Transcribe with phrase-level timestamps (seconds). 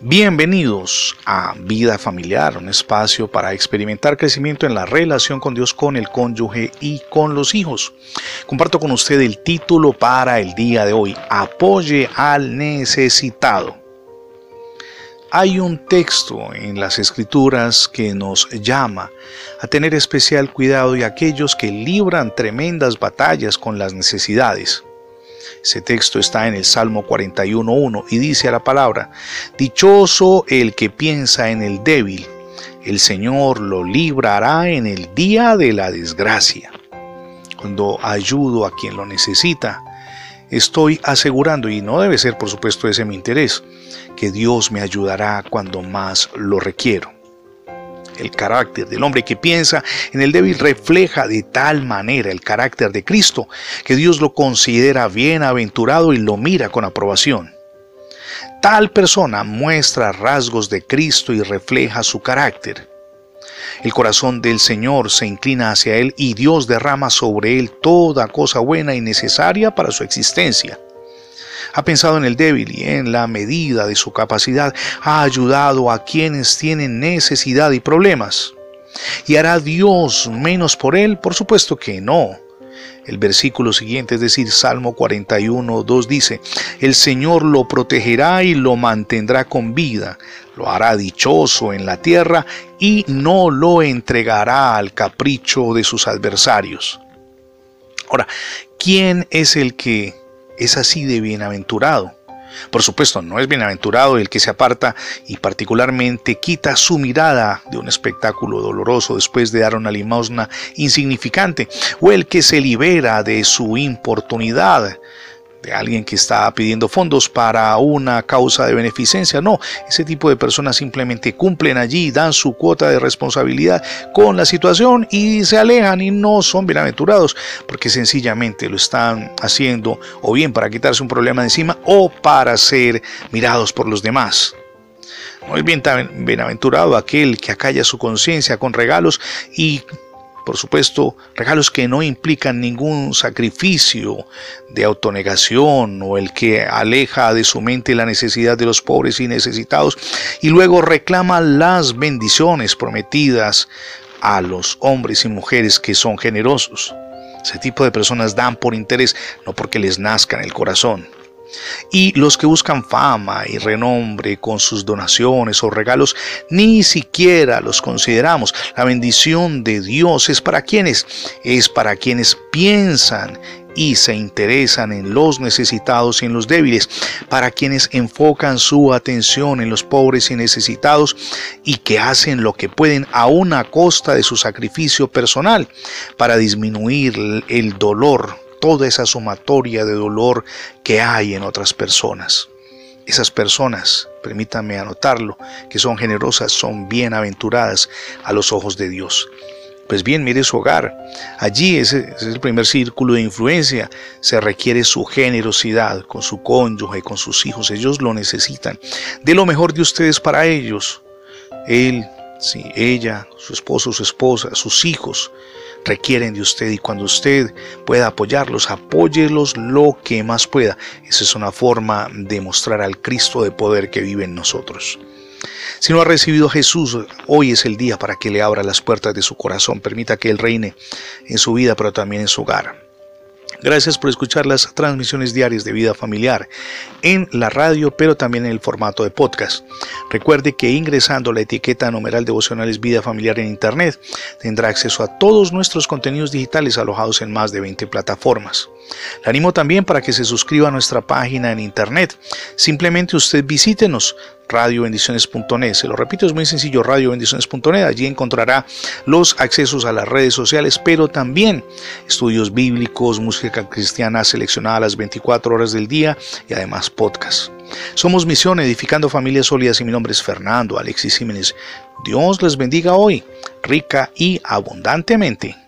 [0.00, 5.96] Bienvenidos a Vida Familiar, un espacio para experimentar crecimiento en la relación con Dios, con
[5.96, 7.92] el cónyuge y con los hijos.
[8.46, 13.76] Comparto con usted el título para el día de hoy, Apoye al necesitado.
[15.32, 19.10] Hay un texto en las escrituras que nos llama
[19.60, 24.84] a tener especial cuidado de aquellos que libran tremendas batallas con las necesidades.
[25.62, 29.10] Ese texto está en el Salmo 41.1 y dice a la palabra,
[29.56, 32.26] Dichoso el que piensa en el débil,
[32.84, 36.72] el Señor lo librará en el día de la desgracia.
[37.56, 39.82] Cuando ayudo a quien lo necesita,
[40.50, 43.62] estoy asegurando, y no debe ser por supuesto ese mi interés,
[44.16, 47.17] que Dios me ayudará cuando más lo requiero.
[48.18, 52.90] El carácter del hombre que piensa en el débil refleja de tal manera el carácter
[52.92, 53.48] de Cristo
[53.84, 57.54] que Dios lo considera bienaventurado y lo mira con aprobación.
[58.60, 62.88] Tal persona muestra rasgos de Cristo y refleja su carácter.
[63.82, 68.58] El corazón del Señor se inclina hacia Él y Dios derrama sobre Él toda cosa
[68.58, 70.78] buena y necesaria para su existencia
[71.78, 76.02] ha pensado en el débil y en la medida de su capacidad ha ayudado a
[76.02, 78.52] quienes tienen necesidad y problemas.
[79.28, 81.20] ¿Y hará Dios menos por él?
[81.20, 82.36] Por supuesto que no.
[83.06, 86.40] El versículo siguiente, es decir, Salmo 41, 2 dice,
[86.80, 90.18] El Señor lo protegerá y lo mantendrá con vida,
[90.56, 92.44] lo hará dichoso en la tierra
[92.80, 96.98] y no lo entregará al capricho de sus adversarios.
[98.10, 98.26] Ahora,
[98.80, 100.27] ¿quién es el que
[100.58, 102.12] es así de bienaventurado.
[102.70, 104.94] Por supuesto, no es bienaventurado el que se aparta
[105.26, 111.68] y particularmente quita su mirada de un espectáculo doloroso después de dar una limosna insignificante,
[112.00, 114.98] o el que se libera de su importunidad
[115.62, 119.40] de alguien que está pidiendo fondos para una causa de beneficencia.
[119.40, 124.44] No, ese tipo de personas simplemente cumplen allí, dan su cuota de responsabilidad con la
[124.44, 130.52] situación y se alejan y no son bienaventurados porque sencillamente lo están haciendo o bien
[130.52, 134.54] para quitarse un problema de encima o para ser mirados por los demás.
[135.48, 135.82] No es bien
[136.26, 139.18] bienaventurado aquel que acalla su conciencia con regalos
[139.56, 139.82] y
[140.48, 144.24] por supuesto, regalos que no implican ningún sacrificio
[144.70, 149.28] de autonegación o el que aleja de su mente la necesidad de los pobres y
[149.28, 149.98] necesitados
[150.40, 153.68] y luego reclama las bendiciones prometidas
[154.22, 156.94] a los hombres y mujeres que son generosos.
[157.44, 161.06] Ese tipo de personas dan por interés, no porque les nazca en el corazón.
[161.92, 166.14] Y los que buscan fama y renombre con sus donaciones o regalos,
[166.50, 168.54] ni siquiera los consideramos.
[168.76, 171.06] La bendición de Dios es para quienes,
[171.44, 173.38] es para quienes piensan
[173.78, 176.88] y se interesan en los necesitados y en los débiles,
[177.28, 181.16] para quienes enfocan su atención en los pobres y necesitados
[181.64, 185.68] y que hacen lo que pueden a una costa de su sacrificio personal
[186.16, 190.44] para disminuir el dolor toda esa sumatoria de dolor
[190.82, 192.48] que hay en otras personas.
[193.06, 195.38] Esas personas, permítanme anotarlo,
[195.70, 197.88] que son generosas, son bienaventuradas
[198.22, 199.28] a los ojos de Dios.
[199.88, 200.94] Pues bien, mire su hogar.
[201.38, 203.88] Allí ese, es el primer círculo de influencia.
[204.20, 207.70] Se requiere su generosidad con su cónyuge, con sus hijos.
[207.70, 208.78] Ellos lo necesitan.
[209.22, 211.00] De lo mejor de ustedes para ellos.
[211.66, 212.06] Él,
[212.38, 215.32] sí, ella, su esposo, su esposa, sus hijos
[215.84, 217.54] requieren de usted y cuando usted
[217.86, 220.76] pueda apoyarlos, apóyelos lo que más pueda.
[221.06, 224.98] Esa es una forma de mostrar al Cristo de poder que vive en nosotros.
[225.78, 228.80] Si no ha recibido a Jesús, hoy es el día para que le abra las
[228.80, 230.74] puertas de su corazón, permita que Él reine
[231.26, 232.87] en su vida, pero también en su hogar.
[233.62, 236.48] Gracias por escuchar las transmisiones diarias de vida familiar
[237.02, 239.64] en la radio, pero también en el formato de podcast.
[240.10, 244.00] Recuerde que ingresando la etiqueta numeral devocionales vida familiar en Internet
[244.40, 248.68] tendrá acceso a todos nuestros contenidos digitales alojados en más de 20 plataformas.
[249.24, 252.18] Le animo también para que se suscriba a nuestra página en Internet.
[252.56, 254.16] Simplemente usted visítenos
[254.48, 255.74] radiobendiciones.net.
[255.74, 257.84] Se lo repito, es muy sencillo, radiobendiciones.net.
[257.84, 258.66] Allí encontrará
[259.06, 261.64] los accesos a las redes sociales, pero también
[262.06, 266.16] estudios bíblicos, música cristiana seleccionada a las 24 horas del día
[266.48, 267.52] y además podcast.
[267.94, 271.54] Somos Misión Edificando Familias Sólidas y mi nombre es Fernando Alexis Jiménez.
[272.04, 273.22] Dios les bendiga hoy,
[273.62, 275.67] rica y abundantemente.